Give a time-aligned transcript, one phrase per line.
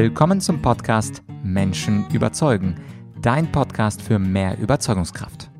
[0.00, 2.76] Willkommen zum Podcast Menschen überzeugen,
[3.20, 5.50] dein Podcast für mehr Überzeugungskraft.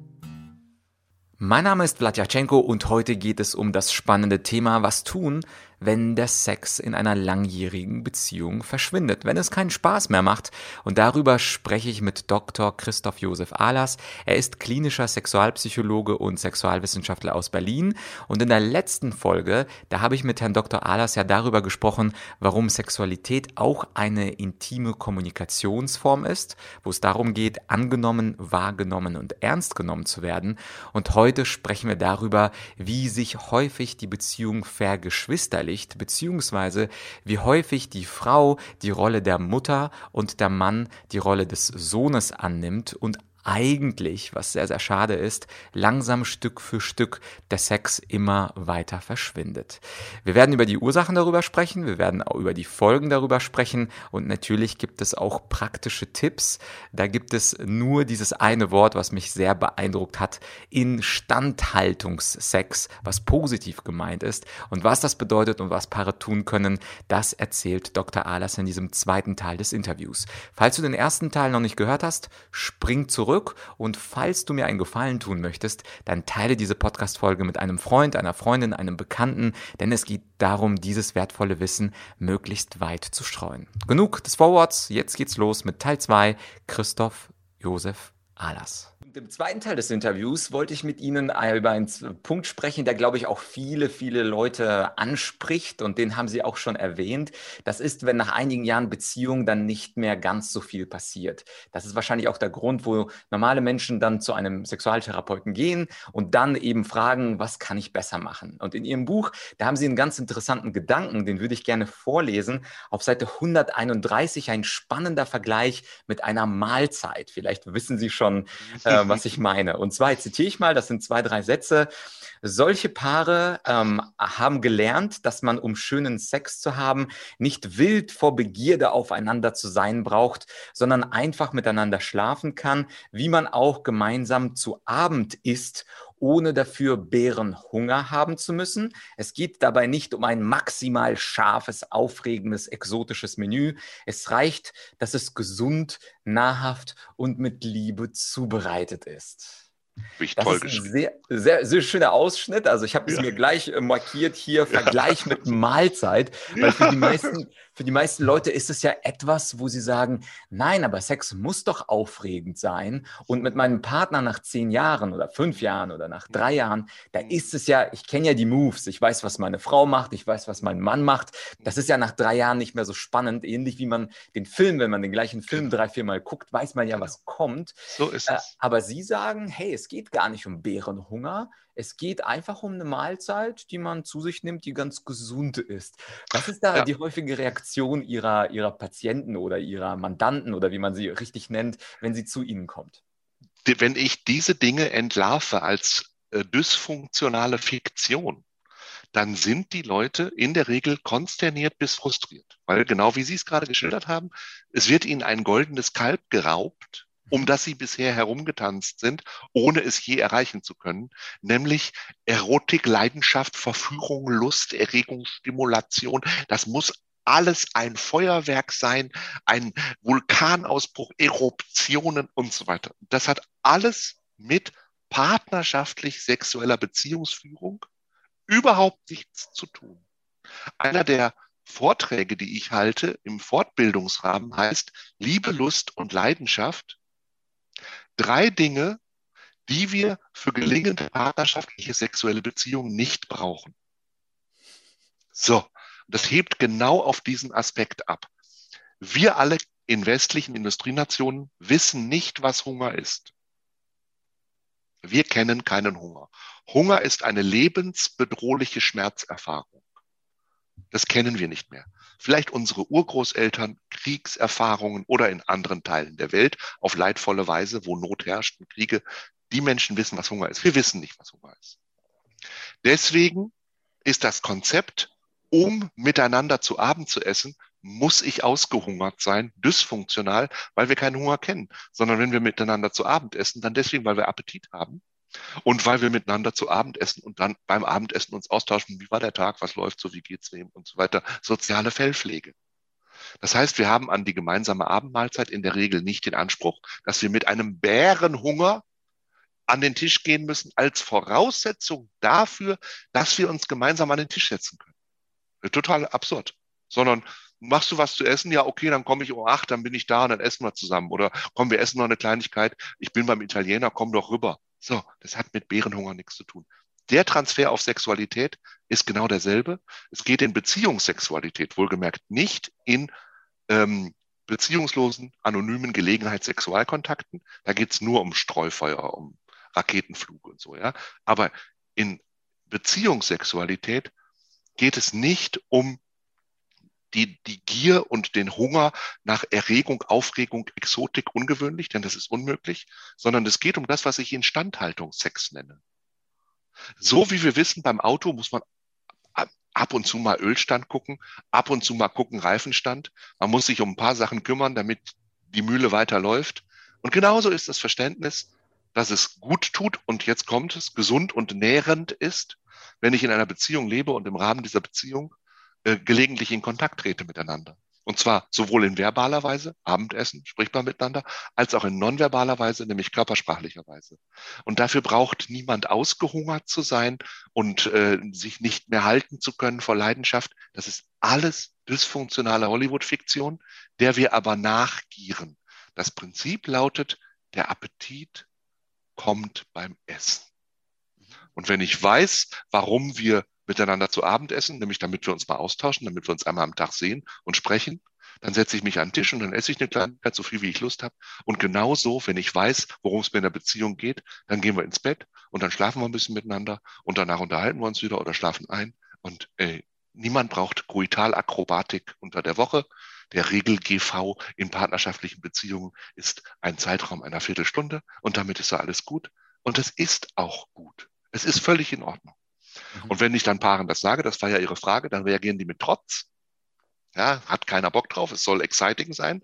[1.38, 5.40] Mein Name ist Vladyachenko und heute geht es um das spannende Thema Was tun,
[5.80, 10.50] wenn der Sex in einer langjährigen Beziehung verschwindet, wenn es keinen Spaß mehr macht.
[10.84, 12.76] Und darüber spreche ich mit Dr.
[12.76, 13.96] Christoph Josef Ahlers.
[14.26, 17.94] Er ist klinischer Sexualpsychologe und Sexualwissenschaftler aus Berlin.
[18.26, 20.84] Und in der letzten Folge, da habe ich mit Herrn Dr.
[20.84, 27.70] Ahlers ja darüber gesprochen, warum Sexualität auch eine intime Kommunikationsform ist, wo es darum geht,
[27.70, 30.58] angenommen, wahrgenommen und ernst genommen zu werden.
[30.92, 36.89] Und heute sprechen wir darüber, wie sich häufig die Beziehung vergeschwisterlicht verinnerlicht, beziehungsweise
[37.25, 42.33] wie häufig die Frau die Rolle der Mutter und der Mann die Rolle des Sohnes
[42.33, 48.52] annimmt und eigentlich, was sehr, sehr schade ist, langsam Stück für Stück der Sex immer
[48.56, 49.80] weiter verschwindet.
[50.24, 53.91] Wir werden über die Ursachen darüber sprechen, wir werden auch über die Folgen darüber sprechen
[54.11, 56.58] und natürlich gibt es auch praktische Tipps.
[56.92, 63.84] Da gibt es nur dieses eine Wort, was mich sehr beeindruckt hat, Instandhaltungssex, was positiv
[63.84, 68.27] gemeint ist und was das bedeutet und was Paare tun können, das erzählt Dr.
[68.27, 70.27] Ahlers in diesem zweiten Teil des Interviews.
[70.52, 74.55] Falls du den ersten Teil noch nicht gehört hast, spring zurück zurück und falls du
[74.55, 78.97] mir einen Gefallen tun möchtest, dann teile diese Podcast-Folge mit einem Freund, einer Freundin, einem
[78.97, 83.67] Bekannten, denn es geht darum, dieses wertvolle Wissen möglichst weit zu streuen.
[83.87, 88.98] Genug des Forwards, jetzt geht's los mit Teil 2, Christoph Josef Ahlers.
[89.14, 91.89] Im zweiten Teil des Interviews wollte ich mit Ihnen über einen
[92.23, 96.56] Punkt sprechen, der, glaube ich, auch viele, viele Leute anspricht und den haben Sie auch
[96.56, 97.33] schon erwähnt.
[97.64, 101.45] Das ist, wenn nach einigen Jahren Beziehung dann nicht mehr ganz so viel passiert.
[101.73, 106.34] Das ist wahrscheinlich auch der Grund, wo normale Menschen dann zu einem Sexualtherapeuten gehen und
[106.34, 108.59] dann eben fragen, was kann ich besser machen?
[108.61, 111.86] Und in Ihrem Buch, da haben Sie einen ganz interessanten Gedanken, den würde ich gerne
[111.86, 112.64] vorlesen.
[112.91, 117.31] Auf Seite 131 ein spannender Vergleich mit einer Mahlzeit.
[117.31, 118.47] Vielleicht wissen Sie schon,
[118.84, 119.77] äh, was ich meine.
[119.77, 121.89] Und zwar zitiere ich mal, das sind zwei, drei Sätze.
[122.42, 127.08] Solche Paare ähm, haben gelernt, dass man, um schönen Sex zu haben,
[127.39, 133.47] nicht wild vor Begierde aufeinander zu sein braucht, sondern einfach miteinander schlafen kann, wie man
[133.47, 135.84] auch gemeinsam zu Abend isst,
[136.20, 138.94] ohne dafür Bärenhunger haben zu müssen.
[139.16, 143.74] Es geht dabei nicht um ein maximal scharfes, aufregendes, exotisches Menü.
[144.06, 149.68] Es reicht, dass es gesund, nahrhaft und mit Liebe zubereitet ist.
[150.18, 152.66] Ich das ist ein sehr, sehr, sehr schöner Ausschnitt.
[152.66, 153.22] Also ich habe es ja.
[153.22, 155.28] mir gleich äh, markiert hier, Vergleich ja.
[155.28, 156.30] mit Mahlzeit.
[156.56, 160.24] Weil für die, meisten, für die meisten Leute ist es ja etwas, wo sie sagen,
[160.50, 163.06] nein, aber Sex muss doch aufregend sein.
[163.28, 167.22] Und mit meinem Partner nach zehn Jahren oder fünf Jahren oder nach drei Jahren, da
[167.22, 167.30] mhm.
[167.30, 168.88] ist es ja, ich kenne ja die Moves.
[168.88, 171.30] Ich weiß, was meine Frau macht, ich weiß, was mein Mann macht.
[171.60, 173.44] Das ist ja nach drei Jahren nicht mehr so spannend.
[173.44, 175.76] Ähnlich wie man den Film, wenn man den gleichen Film genau.
[175.76, 177.74] drei, vier Mal guckt, weiß man ja, was kommt.
[177.96, 178.56] So ist äh, es.
[178.58, 181.48] aber Sie sagen, hey, es geht gar nicht um Bärenhunger.
[181.78, 185.94] Es geht einfach um eine Mahlzeit, die man zu sich nimmt, die ganz gesund ist.
[186.32, 186.84] Was ist da ja.
[186.84, 191.78] die häufige Reaktion Ihrer, Ihrer Patienten oder Ihrer Mandanten oder wie man sie richtig nennt,
[192.00, 193.04] wenn sie zu Ihnen kommt?
[193.64, 198.44] Wenn ich diese Dinge entlarve als äh, dysfunktionale Fiktion,
[199.12, 202.58] dann sind die Leute in der Regel konsterniert bis frustriert.
[202.66, 204.30] Weil genau wie Sie es gerade geschildert haben,
[204.72, 209.22] es wird ihnen ein goldenes Kalb geraubt um das sie bisher herumgetanzt sind,
[209.52, 211.92] ohne es je erreichen zu können, nämlich
[212.26, 216.20] Erotik, Leidenschaft, Verführung, Lust, Erregung, Stimulation.
[216.48, 216.92] Das muss
[217.24, 219.10] alles ein Feuerwerk sein,
[219.44, 222.92] ein Vulkanausbruch, Eruptionen und so weiter.
[223.00, 224.72] Das hat alles mit
[225.10, 227.84] partnerschaftlich sexueller Beziehungsführung
[228.46, 230.04] überhaupt nichts zu tun.
[230.78, 231.34] Einer der
[231.64, 236.97] Vorträge, die ich halte im Fortbildungsrahmen heißt Liebe, Lust und Leidenschaft
[238.18, 239.00] drei Dinge,
[239.68, 243.74] die wir für gelingende partnerschaftliche sexuelle Beziehungen nicht brauchen.
[245.32, 245.64] So,
[246.08, 248.26] das hebt genau auf diesen Aspekt ab.
[248.98, 253.32] Wir alle in westlichen Industrienationen wissen nicht, was Hunger ist.
[255.02, 256.28] Wir kennen keinen Hunger.
[256.66, 259.82] Hunger ist eine lebensbedrohliche Schmerzerfahrung.
[260.90, 261.85] Das kennen wir nicht mehr.
[262.19, 268.26] Vielleicht unsere Urgroßeltern Kriegserfahrungen oder in anderen Teilen der Welt auf leidvolle Weise, wo Not
[268.26, 269.02] herrscht und Kriege.
[269.52, 270.64] Die Menschen wissen, was Hunger ist.
[270.64, 271.79] Wir wissen nicht, was Hunger ist.
[272.85, 273.52] Deswegen
[274.05, 275.11] ist das Konzept,
[275.50, 281.38] um miteinander zu Abend zu essen, muss ich ausgehungert sein, dysfunktional, weil wir keinen Hunger
[281.38, 285.00] kennen, sondern wenn wir miteinander zu Abend essen, dann deswegen, weil wir Appetit haben
[285.64, 289.20] und weil wir miteinander zu Abend essen und dann beim Abendessen uns austauschen, wie war
[289.20, 291.22] der Tag, was läuft so, wie geht's wem und so weiter.
[291.42, 292.54] Soziale Fellpflege.
[293.40, 297.20] Das heißt, wir haben an die gemeinsame Abendmahlzeit in der Regel nicht den Anspruch, dass
[297.20, 298.84] wir mit einem Bärenhunger
[299.66, 302.78] an den Tisch gehen müssen als Voraussetzung dafür,
[303.12, 305.70] dass wir uns gemeinsam an den Tisch setzen können.
[305.72, 306.54] Total absurd.
[306.88, 307.22] Sondern
[307.60, 308.50] machst du was zu essen?
[308.50, 310.72] Ja, okay, dann komme ich um acht, dann bin ich da und dann essen wir
[310.72, 311.10] zusammen.
[311.10, 312.74] Oder komm, wir essen noch eine Kleinigkeit.
[312.98, 314.58] Ich bin beim Italiener, komm doch rüber.
[314.78, 316.66] So, das hat mit Bärenhunger nichts zu tun.
[317.10, 318.58] Der Transfer auf Sexualität
[318.88, 319.80] ist genau derselbe.
[320.10, 323.10] Es geht in Beziehungssexualität, wohlgemerkt nicht in
[323.69, 324.14] ähm,
[324.46, 327.42] beziehungslosen, anonymen Gelegenheitssexualkontakten.
[327.64, 329.38] Da geht's nur um Streufeuer, um
[329.75, 330.92] Raketenflug und so, ja.
[331.24, 331.50] Aber
[331.94, 332.20] in
[332.66, 334.12] Beziehungssexualität
[334.76, 335.98] geht es nicht um
[337.14, 338.93] die, die Gier und den Hunger
[339.25, 344.19] nach Erregung, Aufregung, Exotik, ungewöhnlich, denn das ist unmöglich, sondern es geht um das, was
[344.19, 345.81] ich Instandhaltungssex nenne.
[346.99, 348.62] So wie wir wissen, beim Auto muss man
[349.75, 351.19] ab und zu mal Ölstand gucken,
[351.50, 353.12] ab und zu mal gucken Reifenstand.
[353.38, 355.14] Man muss sich um ein paar Sachen kümmern, damit
[355.49, 356.64] die Mühle weiterläuft.
[357.00, 358.50] Und genauso ist das Verständnis,
[358.93, 362.58] dass es gut tut und jetzt kommt es, gesund und nährend ist,
[363.00, 365.34] wenn ich in einer Beziehung lebe und im Rahmen dieser Beziehung
[365.84, 367.76] äh, gelegentlich in Kontakt trete miteinander.
[368.08, 372.86] Und zwar sowohl in verbaler Weise, Abendessen, spricht man miteinander, als auch in nonverbaler Weise,
[372.86, 374.16] nämlich körpersprachlicher Weise.
[374.64, 377.19] Und dafür braucht niemand ausgehungert zu sein
[377.52, 380.52] und äh, sich nicht mehr halten zu können vor Leidenschaft.
[380.72, 383.62] Das ist alles dysfunktionale Hollywood-Fiktion,
[384.00, 385.58] der wir aber nachgieren.
[385.94, 387.19] Das Prinzip lautet,
[387.52, 388.46] der Appetit
[389.16, 390.44] kommt beim Essen.
[391.52, 395.56] Und wenn ich weiß, warum wir miteinander zu Abend essen, nämlich damit wir uns mal
[395.56, 398.00] austauschen, damit wir uns einmal am Tag sehen und sprechen.
[398.41, 400.62] Dann setze ich mich an den Tisch und dann esse ich eine Kleinigkeit, so viel
[400.62, 401.15] wie ich Lust habe.
[401.44, 404.85] Und genauso, wenn ich weiß, worum es mir in der Beziehung geht, dann gehen wir
[404.85, 408.20] ins Bett und dann schlafen wir ein bisschen miteinander und danach unterhalten wir uns wieder
[408.20, 408.94] oder schlafen ein.
[409.23, 412.85] Und ey, niemand braucht Koitalakrobatik unter der Woche.
[413.32, 419.05] Der Regel-GV in partnerschaftlichen Beziehungen ist ein Zeitraum einer Viertelstunde und damit ist ja alles
[419.05, 419.31] gut.
[419.62, 421.09] Und es ist auch gut.
[421.31, 422.35] Es ist völlig in Ordnung.
[422.94, 423.10] Mhm.
[423.10, 425.64] Und wenn ich dann Paaren das sage, das war ja ihre Frage, dann reagieren die
[425.64, 426.26] mit Trotz.
[427.14, 429.42] Ja, hat keiner Bock drauf, es soll exciting sein.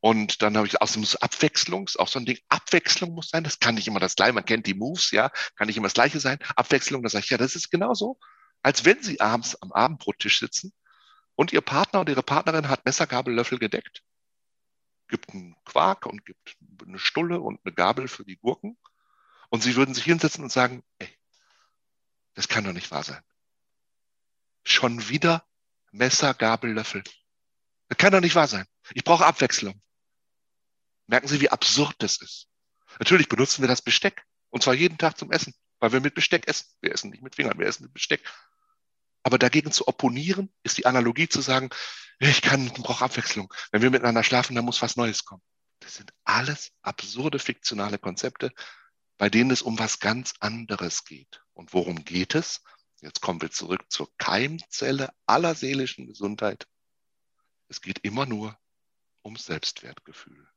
[0.00, 2.38] Und dann habe ich außerdem muss Abwechslung, auch so ein Ding.
[2.48, 3.42] Abwechslung muss sein.
[3.42, 4.32] Das kann nicht immer das gleiche.
[4.32, 6.38] Man kennt die Moves, ja, kann nicht immer das gleiche sein.
[6.54, 8.18] Abwechslung, da sage ich, ja, das ist genauso,
[8.62, 10.72] als wenn Sie abends am Abendbrottisch sitzen
[11.34, 14.04] und Ihr Partner und Ihre Partnerin hat Messer, Gabel, Löffel gedeckt,
[15.08, 18.76] gibt einen Quark und gibt eine Stulle und eine Gabel für die Gurken.
[19.48, 21.08] Und Sie würden sich hinsetzen und sagen, ey,
[22.38, 23.20] das kann doch nicht wahr sein.
[24.62, 25.44] Schon wieder
[25.90, 27.02] Messer, Gabel, Löffel.
[27.88, 28.64] Das kann doch nicht wahr sein.
[28.92, 29.82] Ich brauche Abwechslung.
[31.08, 32.46] Merken Sie, wie absurd das ist.
[33.00, 34.22] Natürlich benutzen wir das Besteck.
[34.50, 36.68] Und zwar jeden Tag zum Essen, weil wir mit Besteck essen.
[36.80, 38.22] Wir essen nicht mit Fingern, wir essen mit Besteck.
[39.24, 41.70] Aber dagegen zu opponieren, ist die Analogie zu sagen,
[42.20, 43.52] ich kann, brauche Abwechslung.
[43.72, 45.42] Wenn wir miteinander schlafen, dann muss was Neues kommen.
[45.80, 48.52] Das sind alles absurde fiktionale Konzepte,
[49.16, 51.42] bei denen es um was ganz anderes geht.
[51.58, 52.62] Und worum geht es?
[53.00, 56.68] Jetzt kommen wir zurück zur Keimzelle aller seelischen Gesundheit.
[57.66, 58.56] Es geht immer nur
[59.22, 60.48] um Selbstwertgefühl.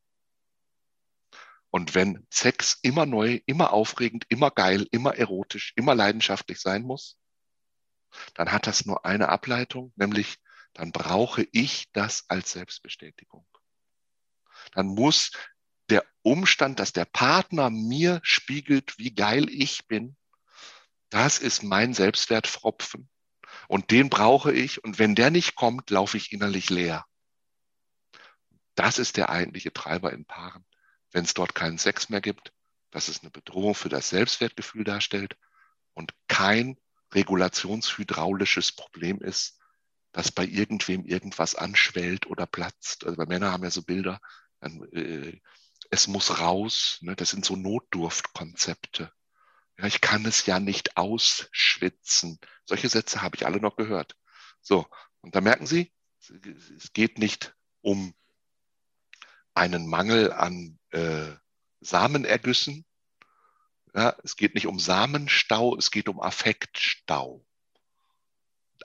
[1.71, 7.17] Und wenn Sex immer neu, immer aufregend, immer geil, immer erotisch, immer leidenschaftlich sein muss,
[8.35, 10.37] dann hat das nur eine Ableitung, nämlich
[10.73, 13.47] dann brauche ich das als Selbstbestätigung.
[14.73, 15.31] Dann muss
[15.89, 20.15] der Umstand, dass der Partner mir spiegelt, wie geil ich bin,
[21.11, 23.09] das ist mein Selbstwertfropfen.
[23.67, 24.83] Und den brauche ich.
[24.83, 27.05] Und wenn der nicht kommt, laufe ich innerlich leer.
[28.75, 30.65] Das ist der eigentliche Treiber in Paaren.
[31.11, 32.53] Wenn es dort keinen Sex mehr gibt,
[32.89, 35.37] dass es eine Bedrohung für das Selbstwertgefühl darstellt
[35.93, 36.77] und kein
[37.13, 39.59] regulationshydraulisches Problem ist,
[40.13, 43.05] dass bei irgendwem irgendwas anschwellt oder platzt.
[43.05, 44.19] Also bei Männern haben ja so Bilder,
[44.59, 45.39] dann, äh,
[45.89, 46.97] es muss raus.
[47.01, 47.15] Ne?
[47.15, 49.11] Das sind so Notdurftkonzepte.
[49.81, 52.39] Ja, ich kann es ja nicht ausschwitzen.
[52.65, 54.15] Solche Sätze habe ich alle noch gehört.
[54.61, 54.87] So,
[55.21, 58.13] und da merken Sie, es geht nicht um
[59.55, 61.31] einen Mangel an äh,
[61.79, 62.85] Samenergüssen.
[63.95, 67.43] Ja, es geht nicht um Samenstau, es geht um Affektstau.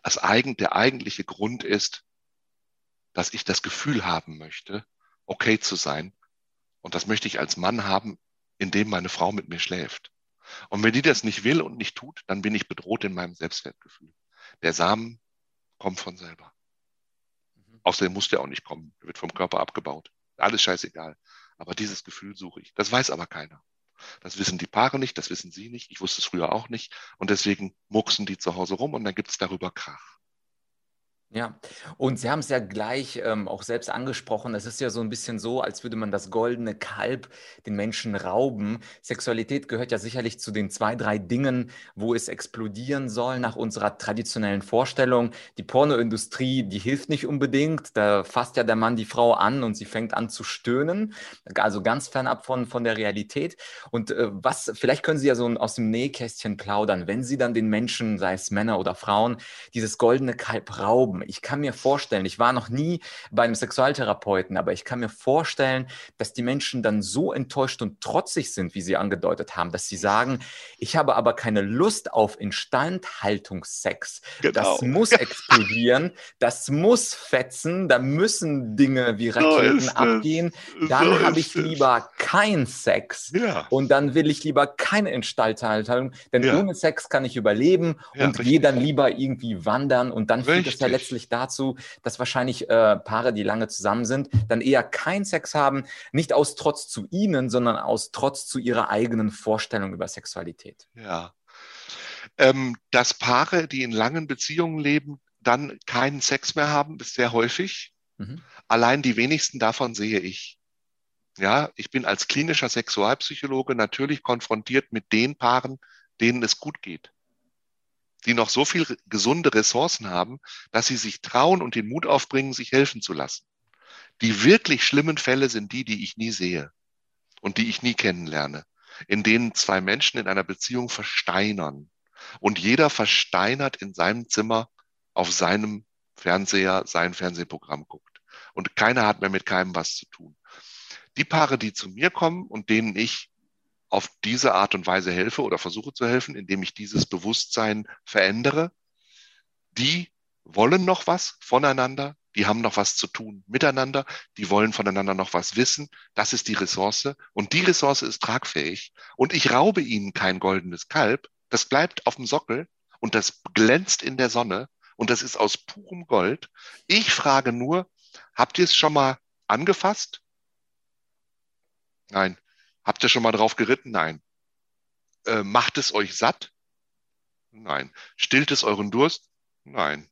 [0.03, 2.05] Das eigen, der eigentliche Grund ist,
[3.13, 4.87] dass ich das Gefühl haben möchte,
[5.27, 6.15] okay zu sein.
[6.81, 8.19] Und das möchte ich als Mann haben,
[8.57, 10.11] indem meine Frau mit mir schläft.
[10.69, 13.35] Und wenn die das nicht will und nicht tut, dann bin ich bedroht in meinem
[13.35, 14.13] Selbstwertgefühl.
[14.63, 15.21] Der Samen
[15.79, 16.53] kommt von selber.
[17.55, 17.81] Mhm.
[17.83, 18.95] Außerdem muss der auch nicht kommen.
[19.01, 20.11] Der wird vom Körper abgebaut.
[20.37, 21.17] Alles scheißegal.
[21.59, 22.75] Aber dieses Gefühl suche ich.
[22.75, 23.63] Das weiß aber keiner.
[24.21, 25.91] Das wissen die Paare nicht, das wissen sie nicht.
[25.91, 26.95] Ich wusste es früher auch nicht.
[27.17, 30.19] Und deswegen mucksen die zu Hause rum und dann gibt es darüber Krach.
[31.33, 31.59] Ja,
[31.99, 34.55] und Sie haben es ja gleich ähm, auch selbst angesprochen.
[34.55, 37.29] Es ist ja so ein bisschen so, als würde man das goldene Kalb
[37.67, 38.79] den Menschen rauben.
[39.03, 43.99] Sexualität gehört ja sicherlich zu den zwei, drei Dingen, wo es explodieren soll nach unserer
[43.99, 45.33] traditionellen Vorstellung.
[45.59, 47.97] Die Pornoindustrie, die hilft nicht unbedingt.
[47.97, 51.13] Da fasst ja der Mann die Frau an und sie fängt an zu stöhnen.
[51.57, 53.57] Also ganz fernab von, von der Realität.
[53.91, 57.53] Und äh, was, vielleicht können Sie ja so aus dem Nähkästchen plaudern, wenn Sie dann
[57.53, 59.39] den Menschen, sei es Männer oder Frauen,
[59.75, 64.57] dieses goldene Kalb rauben ich kann mir vorstellen, ich war noch nie bei einem Sexualtherapeuten,
[64.57, 68.81] aber ich kann mir vorstellen, dass die Menschen dann so enttäuscht und trotzig sind, wie
[68.81, 70.41] Sie angedeutet haben, dass sie sagen,
[70.79, 74.21] ich habe aber keine Lust auf Instandhaltungssex.
[74.43, 74.53] Genau.
[74.53, 80.53] Das muss explodieren, das muss fetzen, da müssen Dinge wie Raketen so abgehen.
[80.89, 83.67] Dann so habe ich lieber keinen Sex ja.
[83.71, 86.59] und dann will ich lieber keine Instandhaltung, denn ja.
[86.59, 90.67] ohne Sex kann ich überleben ja, und gehe dann lieber irgendwie wandern und dann führt
[90.67, 94.83] es ja letztlich letztlich dazu, dass wahrscheinlich äh, Paare, die lange zusammen sind, dann eher
[94.83, 99.93] keinen Sex haben, nicht aus Trotz zu ihnen, sondern aus Trotz zu ihrer eigenen Vorstellung
[99.93, 100.89] über Sexualität.
[100.95, 101.33] Ja.
[102.39, 107.33] Ähm, dass Paare, die in langen Beziehungen leben, dann keinen Sex mehr haben, ist sehr
[107.33, 107.93] häufig.
[108.19, 108.43] Mhm.
[108.67, 110.59] Allein die wenigsten davon sehe ich.
[111.39, 115.79] Ja, ich bin als klinischer Sexualpsychologe natürlich konfrontiert mit den Paaren,
[116.21, 117.13] denen es gut geht
[118.25, 120.39] die noch so viel gesunde Ressourcen haben,
[120.71, 123.45] dass sie sich trauen und den Mut aufbringen, sich helfen zu lassen.
[124.23, 126.73] Die wirklich schlimmen Fälle sind die, die ich nie sehe
[127.41, 128.65] und die ich nie kennenlerne,
[129.07, 131.91] in denen zwei Menschen in einer Beziehung versteinern
[132.41, 134.71] und jeder versteinert in seinem Zimmer
[135.13, 135.85] auf seinem
[136.17, 138.21] Fernseher sein Fernsehprogramm guckt
[138.55, 140.37] und keiner hat mehr mit keinem was zu tun.
[141.17, 143.31] Die Paare, die zu mir kommen und denen ich
[143.89, 148.73] auf diese Art und Weise helfe oder versuche zu helfen, indem ich dieses Bewusstsein verändere,
[149.73, 150.11] die
[150.45, 154.05] wollen noch was voneinander, die haben noch was zu tun miteinander,
[154.37, 155.89] die wollen voneinander noch was wissen.
[156.15, 160.89] Das ist die Ressource und die Ressource ist tragfähig und ich raube ihnen kein goldenes
[160.89, 162.69] Kalb, das bleibt auf dem Sockel
[163.01, 166.51] und das glänzt in der Sonne und das ist aus purem Gold.
[166.87, 167.89] Ich frage nur,
[168.35, 170.23] habt ihr es schon mal angefasst?
[172.11, 172.39] Nein.
[172.87, 173.91] Habt ihr schon mal drauf geritten?
[173.91, 174.23] Nein.
[175.27, 176.53] Äh, macht es euch satt?
[177.51, 177.93] Nein.
[178.15, 179.29] Stillt es euren Durst?
[179.65, 180.09] Nein.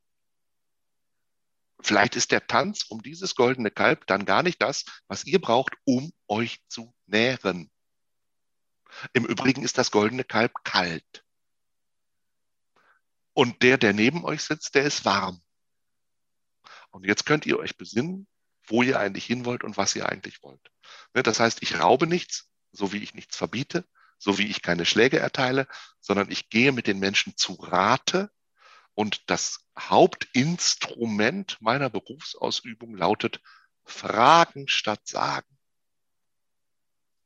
[1.80, 5.76] Vielleicht ist der Tanz um dieses goldene Kalb dann gar nicht das, was ihr braucht,
[5.84, 7.70] um euch zu nähren.
[9.12, 11.24] Im Übrigen ist das goldene Kalb kalt.
[13.34, 15.42] Und der, der neben euch sitzt, der ist warm.
[16.90, 18.26] Und jetzt könnt ihr euch besinnen,
[18.66, 20.72] wo ihr eigentlich hin wollt und was ihr eigentlich wollt.
[21.12, 23.84] Ne, das heißt, ich raube nichts, so wie ich nichts verbiete,
[24.18, 25.66] so wie ich keine Schläge erteile,
[26.00, 28.30] sondern ich gehe mit den Menschen zu Rate
[28.94, 33.40] und das Hauptinstrument meiner Berufsausübung lautet
[33.84, 35.58] Fragen statt Sagen.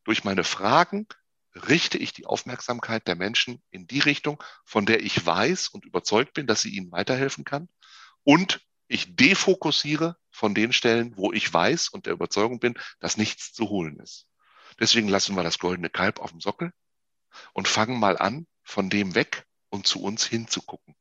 [0.04, 1.06] Durch meine Fragen
[1.54, 6.32] richte ich die Aufmerksamkeit der Menschen in die Richtung, von der ich weiß und überzeugt
[6.34, 7.68] bin, dass sie ihnen weiterhelfen kann.
[8.24, 13.52] Und ich defokussiere von den Stellen, wo ich weiß und der Überzeugung bin, dass nichts
[13.52, 14.27] zu holen ist.
[14.78, 16.72] Deswegen lassen wir das goldene Kalb auf dem Sockel
[17.52, 20.94] und fangen mal an, von dem weg und zu uns hinzugucken.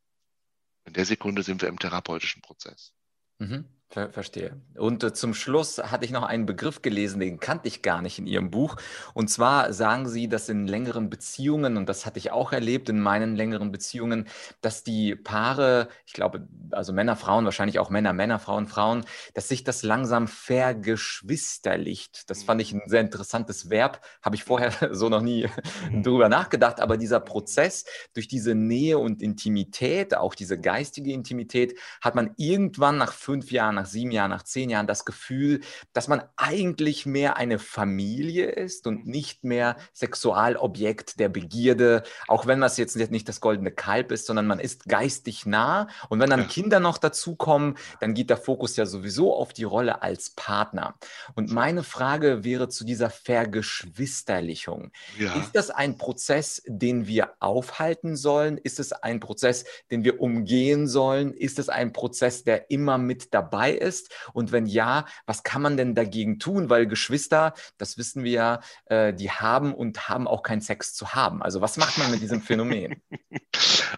[0.85, 2.93] In der Sekunde sind wir im therapeutischen Prozess.
[3.39, 3.65] Mhm.
[3.89, 4.59] Ver verstehe.
[4.75, 8.19] Und äh, zum Schluss hatte ich noch einen Begriff gelesen, den kannte ich gar nicht
[8.19, 8.75] in Ihrem Buch.
[9.13, 12.99] Und zwar sagen Sie, dass in längeren Beziehungen, und das hatte ich auch erlebt in
[12.99, 14.27] meinen längeren Beziehungen,
[14.59, 19.47] dass die Paare, ich glaube, also Männer, Frauen, wahrscheinlich auch Männer, Männer, Frauen, Frauen, dass
[19.47, 22.29] sich das langsam vergeschwisterlicht.
[22.29, 25.47] Das fand ich ein sehr interessantes Verb, habe ich vorher so noch nie
[25.89, 26.03] mhm.
[26.03, 26.81] drüber nachgedacht.
[26.81, 32.97] Aber dieser Prozess durch diese Nähe und Intimität, auch diese geistige Intimität, hat man irgendwann
[32.97, 35.61] nach fünf Jahren nach sieben Jahren, nach zehn Jahren das Gefühl,
[35.93, 42.61] dass man eigentlich mehr eine Familie ist und nicht mehr Sexualobjekt der Begierde, auch wenn
[42.61, 45.87] das jetzt nicht das goldene Kalb ist, sondern man ist geistig nah.
[46.09, 46.47] Und wenn dann ja.
[46.47, 50.95] Kinder noch dazukommen, dann geht der Fokus ja sowieso auf die Rolle als Partner.
[51.35, 54.91] Und meine Frage wäre zu dieser Vergeschwisterlichung.
[55.17, 55.33] Ja.
[55.35, 58.57] Ist das ein Prozess, den wir aufhalten sollen?
[58.57, 61.33] Ist es ein Prozess, den wir umgehen sollen?
[61.33, 64.13] Ist es ein Prozess, der immer mit dabei dabei ist?
[64.33, 66.69] Und wenn ja, was kann man denn dagegen tun?
[66.69, 71.13] Weil Geschwister, das wissen wir ja, äh, die haben und haben auch keinen Sex zu
[71.13, 71.41] haben.
[71.41, 73.01] Also was macht man mit diesem Phänomen?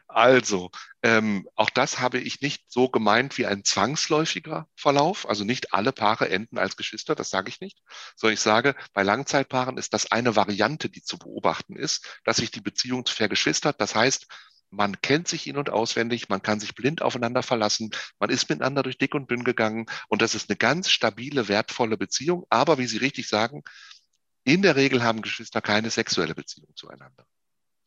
[0.07, 0.69] Also,
[1.03, 5.27] ähm, auch das habe ich nicht so gemeint wie ein zwangsläufiger Verlauf.
[5.27, 7.79] Also nicht alle Paare enden als Geschwister, das sage ich nicht.
[8.15, 12.51] Sondern ich sage, bei Langzeitpaaren ist das eine Variante, die zu beobachten ist, dass sich
[12.51, 13.79] die Beziehung vergeschwistert.
[13.79, 14.27] Das heißt,
[14.71, 18.83] man kennt sich in- und auswendig, man kann sich blind aufeinander verlassen, man ist miteinander
[18.83, 22.45] durch dick und dünn gegangen und das ist eine ganz stabile, wertvolle Beziehung.
[22.49, 23.63] Aber wie Sie richtig sagen,
[24.43, 27.25] in der Regel haben Geschwister keine sexuelle Beziehung zueinander.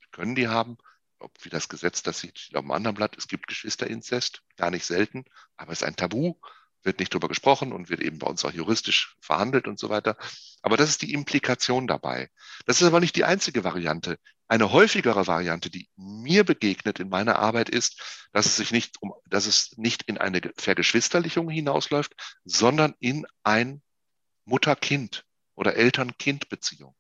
[0.01, 0.77] Sie können die haben,
[1.19, 4.85] ob wie das Gesetz das sieht auf dem anderen Blatt, es gibt Geschwisterinzest, gar nicht
[4.85, 5.25] selten,
[5.57, 6.35] aber es ist ein Tabu
[6.83, 10.17] wird nicht drüber gesprochen und wird eben bei uns auch juristisch verhandelt und so weiter.
[10.63, 12.31] Aber das ist die Implikation dabei.
[12.67, 14.19] Das ist aber nicht die einzige Variante.
[14.49, 19.13] Eine häufigere Variante, die mir begegnet in meiner Arbeit ist, dass es sich nicht um,
[19.27, 23.83] dass es nicht in eine Vergeschwisterlichung hinausläuft, sondern in ein
[24.45, 25.25] Mutter-Kind
[25.55, 26.95] oder Eltern-Kind-Beziehung.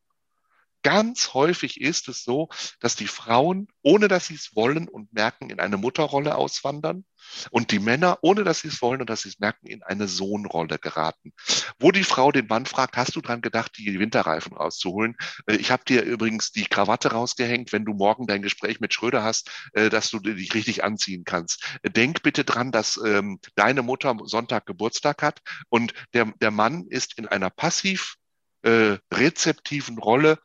[0.82, 2.48] Ganz häufig ist es so,
[2.80, 7.04] dass die Frauen, ohne dass sie es wollen und merken, in eine Mutterrolle auswandern
[7.50, 10.08] und die Männer, ohne dass sie es wollen und dass sie es merken, in eine
[10.08, 11.32] Sohnrolle geraten.
[11.78, 15.16] Wo die Frau den Mann fragt, hast du dran gedacht, die Winterreifen rauszuholen?
[15.46, 19.22] Äh, ich habe dir übrigens die Krawatte rausgehängt, wenn du morgen dein Gespräch mit Schröder
[19.22, 21.64] hast, äh, dass du dich richtig anziehen kannst.
[21.84, 27.18] Denk bitte dran, dass ähm, deine Mutter Sonntag Geburtstag hat und der, der Mann ist
[27.18, 28.16] in einer passiv
[28.62, 30.38] äh, rezeptiven Rolle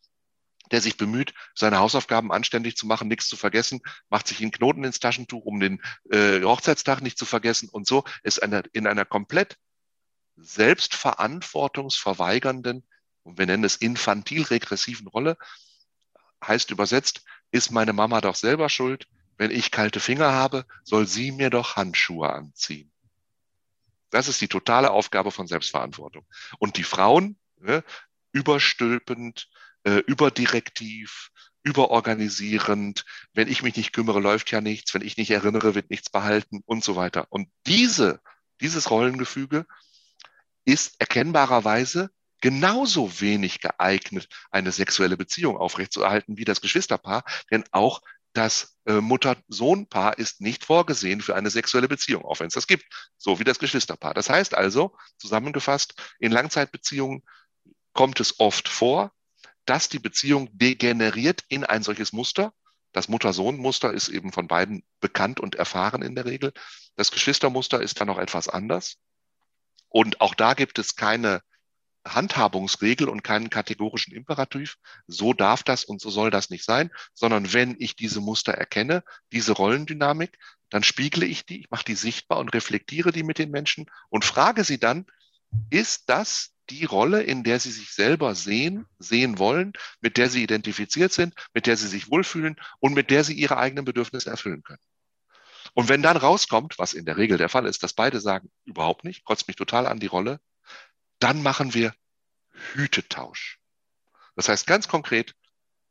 [0.72, 4.84] der sich bemüht, seine Hausaufgaben anständig zu machen, nichts zu vergessen, macht sich einen Knoten
[4.84, 5.82] ins Taschentuch, um den
[6.12, 9.58] äh, Hochzeitstag nicht zu vergessen und so ist eine, in einer komplett
[10.38, 12.86] selbstverantwortungsverweigernden,
[13.24, 15.38] und wir nennen es infantil-regressiven Rolle,
[16.44, 19.08] heißt übersetzt, ist meine Mama doch selber schuld,
[19.38, 22.92] wenn ich kalte Finger habe, soll sie mir doch Handschuhe anziehen.
[24.10, 26.26] Das ist die totale Aufgabe von Selbstverantwortung.
[26.60, 27.84] Und die Frauen, ne,
[28.32, 29.50] überstülpend,
[29.88, 31.30] äh, überdirektiv,
[31.64, 33.06] überorganisierend.
[33.34, 34.94] Wenn ich mich nicht kümmere, läuft ja nichts.
[34.94, 37.28] Wenn ich nicht erinnere, wird nichts behalten und so weiter.
[37.30, 38.20] Und diese,
[38.60, 39.66] dieses Rollengefüge
[40.66, 42.10] ist erkennbarerweise
[42.42, 48.02] genauso wenig geeignet, eine sexuelle Beziehung aufrechtzuerhalten wie das Geschwisterpaar, denn auch
[48.34, 52.86] das äh, Mutter-Sohn-Paar ist nicht vorgesehen für eine sexuelle Beziehung, auch wenn es das gibt,
[53.18, 54.14] so wie das Geschwisterpaar.
[54.14, 57.24] Das heißt also, zusammengefasst, in Langzeitbeziehungen
[57.94, 59.12] kommt es oft vor,
[59.68, 62.54] dass die Beziehung degeneriert in ein solches Muster.
[62.94, 66.54] Das Mutter-Sohn-Muster ist eben von beiden bekannt und erfahren in der Regel.
[66.96, 68.98] Das Geschwistermuster ist dann noch etwas anders.
[69.90, 71.42] Und auch da gibt es keine
[72.08, 74.78] Handhabungsregel und keinen kategorischen Imperativ.
[75.06, 79.04] So darf das und so soll das nicht sein, sondern wenn ich diese Muster erkenne,
[79.34, 80.38] diese Rollendynamik,
[80.70, 84.26] dann spiegle ich die, ich mache die sichtbar und reflektiere die mit den Menschen und
[84.26, 85.06] frage sie dann,
[85.70, 90.44] ist das die Rolle, in der sie sich selber sehen, sehen wollen, mit der sie
[90.44, 94.64] identifiziert sind, mit der sie sich wohlfühlen und mit der sie ihre eigenen Bedürfnisse erfüllen
[94.64, 94.82] können.
[95.74, 99.04] Und wenn dann rauskommt, was in der Regel der Fall ist, dass beide sagen, überhaupt
[99.04, 100.40] nicht, kotzt mich total an die Rolle,
[101.20, 101.94] dann machen wir
[102.74, 103.60] Hütetausch.
[104.36, 105.36] Das heißt ganz konkret,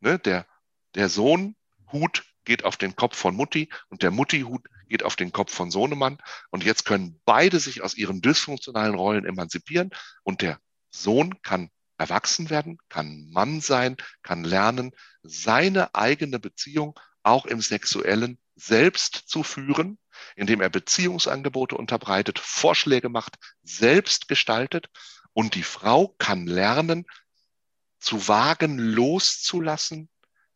[0.00, 0.46] ne, der,
[0.94, 1.56] der Sohn
[1.92, 5.70] Hut geht auf den Kopf von Mutti und der Mutti-Hut geht auf den Kopf von
[5.70, 6.18] Sohnemann.
[6.50, 9.90] Und jetzt können beide sich aus ihren dysfunktionalen Rollen emanzipieren
[10.22, 10.60] und der
[11.02, 18.38] Sohn kann erwachsen werden, kann Mann sein, kann lernen, seine eigene Beziehung auch im sexuellen
[18.54, 19.98] selbst zu führen,
[20.34, 24.88] indem er Beziehungsangebote unterbreitet, Vorschläge macht, selbst gestaltet.
[25.32, 27.06] Und die Frau kann lernen,
[27.98, 30.08] zu wagen, loszulassen,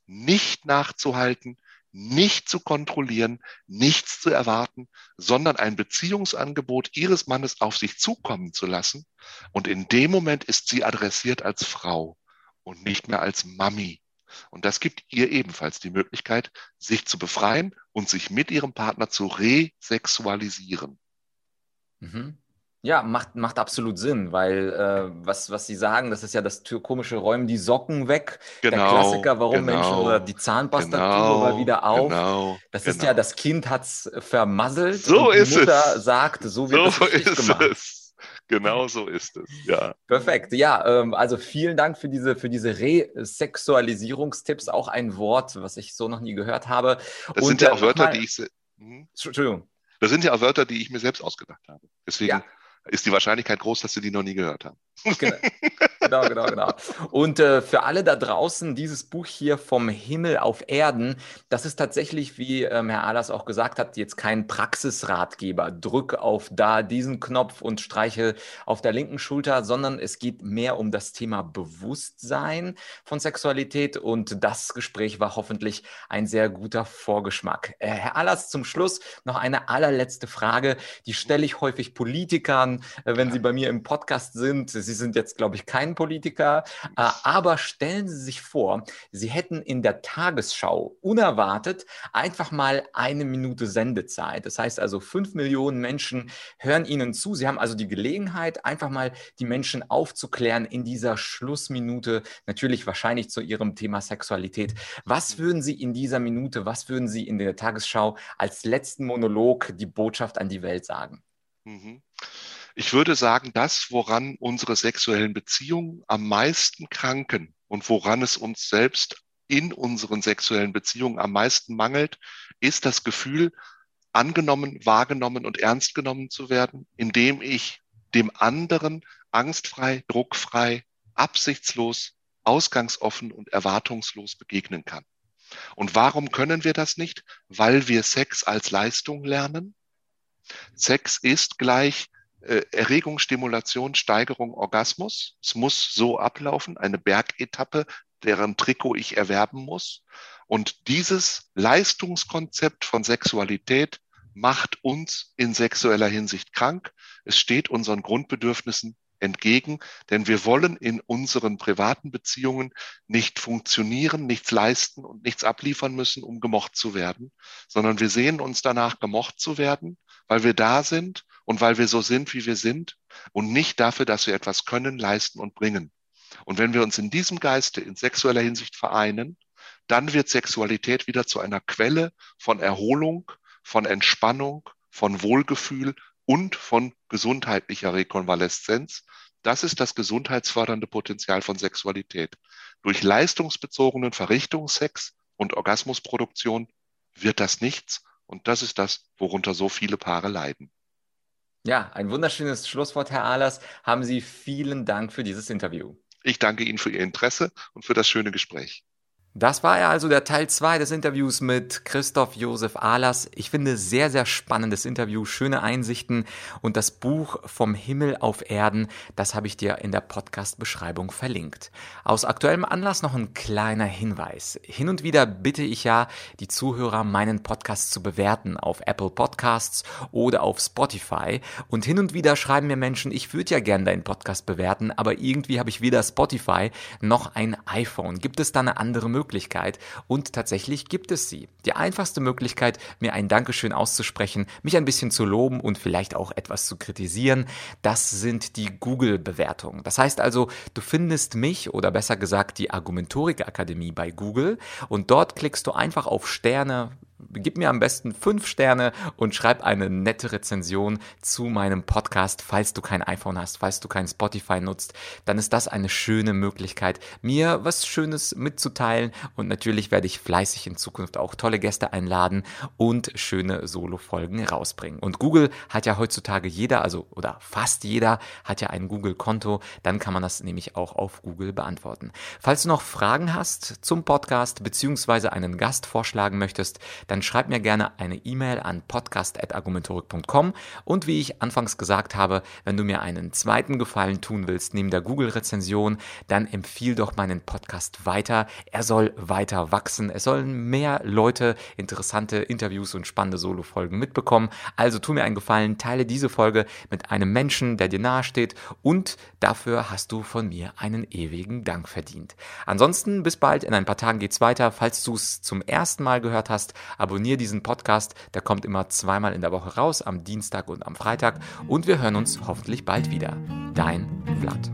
[0.07, 1.59] nicht nachzuhalten,
[1.93, 8.67] nicht zu kontrollieren, nichts zu erwarten, sondern ein Beziehungsangebot ihres Mannes auf sich zukommen zu
[8.67, 9.07] lassen.
[9.53, 12.17] Und in dem Moment ist sie adressiert als Frau
[12.63, 14.01] und nicht mehr als Mami.
[14.51, 19.09] Und das gibt ihr ebenfalls die Möglichkeit, sich zu befreien und sich mit ihrem Partner
[19.09, 20.99] zu resexualisieren.
[21.99, 22.40] Mhm.
[22.83, 26.63] Ja, macht, macht absolut Sinn, weil äh, was, was Sie sagen, das ist ja das
[26.83, 28.39] komische Räumen die Socken weg.
[28.63, 32.09] Genau, der Klassiker, warum genau, Menschen oder die Zahnpasta genau, mal wieder auf.
[32.09, 32.97] Genau, das genau.
[32.97, 35.03] ist ja, das Kind hat's vermasselt.
[35.05, 36.05] So ist die Mutter es.
[36.05, 37.63] sagt, so wird so richtig ist gemacht.
[37.71, 37.97] es.
[38.49, 39.95] Genau so ist es, ja.
[40.07, 40.53] Perfekt.
[40.53, 44.69] Ja, ähm, also vielen Dank für diese, für diese Resexualisierungstipps.
[44.69, 46.97] Auch ein Wort, was ich so noch nie gehört habe.
[47.35, 48.43] Das Und, sind ja auch Wörter, nochmal- die ich,
[48.79, 49.07] Mhm.
[49.13, 49.69] Entschuldigung.
[50.01, 51.87] das sind ja auch Wörter, die ich mir selbst ausgedacht habe.
[52.07, 52.45] Deswegen Ja.
[52.85, 54.79] Ist die Wahrscheinlichkeit groß, dass Sie die noch nie gehört haben.
[56.01, 56.47] Genau, genau, genau.
[56.47, 56.75] genau.
[57.11, 61.17] Und äh, für alle da draußen, dieses Buch hier vom Himmel auf Erden,
[61.51, 65.71] das ist tatsächlich, wie ähm, Herr Ahlers auch gesagt hat, jetzt kein Praxisratgeber.
[65.71, 68.35] Drück auf da diesen Knopf und streiche
[68.65, 73.99] auf der linken Schulter, sondern es geht mehr um das Thema Bewusstsein von Sexualität.
[73.99, 77.75] Und das Gespräch war hoffentlich ein sehr guter Vorgeschmack.
[77.79, 80.79] Äh, Herr Ahlers, zum Schluss noch eine allerletzte Frage.
[81.05, 84.71] Die stelle ich häufig Politikern, äh, wenn sie bei mir im Podcast sind.
[84.71, 86.65] Sie sind jetzt, glaube ich, kein Spitzenpolitiker.
[86.97, 93.25] Äh, aber stellen Sie sich vor, Sie hätten in der Tagesschau unerwartet einfach mal eine
[93.25, 94.47] Minute Sendezeit.
[94.47, 97.35] Das heißt also, fünf Millionen Menschen hören Ihnen zu.
[97.35, 103.31] Sie haben also die Gelegenheit, einfach mal die Menschen aufzuklären in dieser Schlussminute, natürlich wahrscheinlich
[103.31, 104.75] zu Ihrem Thema Sexualität.
[105.05, 109.73] Was würden Sie in dieser Minute, was würden Sie in der Tagesschau als letzten Monolog
[109.77, 111.23] die Botschaft an die Welt sagen?
[111.65, 112.03] Mhm.
[112.81, 118.71] Ich würde sagen, das, woran unsere sexuellen Beziehungen am meisten kranken und woran es uns
[118.71, 122.19] selbst in unseren sexuellen Beziehungen am meisten mangelt,
[122.59, 123.53] ist das Gefühl,
[124.13, 127.83] angenommen, wahrgenommen und ernst genommen zu werden, indem ich
[128.15, 132.15] dem anderen angstfrei, druckfrei, absichtslos,
[132.45, 135.05] ausgangsoffen und erwartungslos begegnen kann.
[135.77, 137.25] Und warum können wir das nicht?
[137.49, 139.75] Weil wir Sex als Leistung lernen.
[140.75, 142.09] Sex ist gleich
[142.41, 145.37] Erregung, Stimulation, Steigerung, Orgasmus.
[145.43, 147.87] Es muss so ablaufen, eine Bergetappe,
[148.23, 150.03] deren Trikot ich erwerben muss.
[150.47, 154.01] Und dieses Leistungskonzept von Sexualität
[154.35, 156.93] macht uns in sexueller Hinsicht krank.
[157.25, 162.73] Es steht unseren Grundbedürfnissen entgegen, denn wir wollen in unseren privaten Beziehungen
[163.07, 167.31] nicht funktionieren, nichts leisten und nichts abliefern müssen, um gemocht zu werden,
[167.69, 171.89] sondern wir sehen uns danach, gemocht zu werden, weil wir da sind und weil wir
[171.89, 172.97] so sind, wie wir sind
[173.33, 175.93] und nicht dafür, dass wir etwas können, leisten und bringen.
[176.45, 179.37] Und wenn wir uns in diesem Geiste in sexueller Hinsicht vereinen,
[179.87, 183.31] dann wird Sexualität wieder zu einer Quelle von Erholung,
[183.63, 189.05] von Entspannung, von Wohlgefühl und von gesundheitlicher Rekonvaleszenz.
[189.43, 192.37] Das ist das gesundheitsfördernde Potenzial von Sexualität.
[192.83, 196.69] Durch leistungsbezogenen Verrichtungssex und Orgasmusproduktion
[197.15, 198.03] wird das nichts.
[198.27, 200.71] Und das ist das, worunter so viele Paare leiden.
[201.67, 203.61] Ja, ein wunderschönes Schlusswort, Herr Ahlers.
[203.83, 205.95] Haben Sie vielen Dank für dieses Interview.
[206.23, 208.85] Ich danke Ihnen für Ihr Interesse und für das schöne Gespräch.
[209.35, 213.31] Das war ja also der Teil 2 des Interviews mit Christoph Josef Ahlers.
[213.33, 216.25] Ich finde sehr, sehr spannendes Interview, schöne Einsichten
[216.63, 221.71] und das Buch Vom Himmel auf Erden, das habe ich dir in der Podcast-Beschreibung verlinkt.
[222.03, 224.59] Aus aktuellem Anlass noch ein kleiner Hinweis.
[224.65, 226.09] Hin und wieder bitte ich ja
[226.41, 231.41] die Zuhörer, meinen Podcast zu bewerten auf Apple Podcasts oder auf Spotify.
[231.69, 235.21] Und hin und wieder schreiben mir Menschen, ich würde ja gerne deinen Podcast bewerten, aber
[235.21, 238.19] irgendwie habe ich weder Spotify noch ein iPhone.
[238.19, 239.20] Gibt es da eine andere Möglichkeit?
[239.21, 241.49] Möglichkeit und tatsächlich gibt es sie.
[241.67, 246.33] Die einfachste Möglichkeit, mir ein Dankeschön auszusprechen, mich ein bisschen zu loben und vielleicht auch
[246.33, 247.45] etwas zu kritisieren,
[247.83, 249.83] das sind die Google-Bewertungen.
[249.83, 254.57] Das heißt also, du findest mich oder besser gesagt die Argumentorik Akademie bei Google
[254.89, 256.93] und dort klickst du einfach auf Sterne,
[257.33, 262.43] gib mir am besten fünf Sterne und schreib eine nette Rezension zu meinem Podcast.
[262.43, 266.33] Falls du kein iPhone hast, falls du kein Spotify nutzt, dann ist das eine schöne
[266.33, 269.13] Möglichkeit, mir was Schönes mitzuteilen.
[269.37, 272.45] Und natürlich werde ich fleißig in Zukunft auch tolle Gäste einladen
[272.77, 275.01] und schöne Solo-Folgen rausbringen.
[275.01, 279.61] Und Google hat ja heutzutage jeder, also oder fast jeder hat ja ein Google-Konto.
[279.83, 282.13] Dann kann man das nämlich auch auf Google beantworten.
[282.41, 286.79] Falls du noch Fragen hast zum Podcast beziehungsweise einen Gast vorschlagen möchtest,
[287.11, 292.77] dann schreib mir gerne eine E-Mail an podcast.argumentorik.com und wie ich anfangs gesagt habe, wenn
[292.77, 298.07] du mir einen zweiten Gefallen tun willst neben der Google-Rezension, dann empfiehl doch meinen Podcast
[298.07, 298.47] weiter.
[298.71, 300.09] Er soll weiter wachsen.
[300.09, 304.49] Es sollen mehr Leute interessante Interviews und spannende Solo-Folgen mitbekommen.
[304.77, 309.17] Also tu mir einen Gefallen, teile diese Folge mit einem Menschen, der dir nahesteht und
[309.41, 312.37] dafür hast du von mir einen ewigen Dank verdient.
[312.67, 314.71] Ansonsten bis bald, in ein paar Tagen geht's weiter.
[314.71, 319.33] Falls du es zum ersten Mal gehört hast, Abonniere diesen Podcast, der kommt immer zweimal
[319.33, 321.41] in der Woche raus, am Dienstag und am Freitag.
[321.67, 323.39] Und wir hören uns hoffentlich bald wieder.
[323.75, 324.71] Dein Vlad.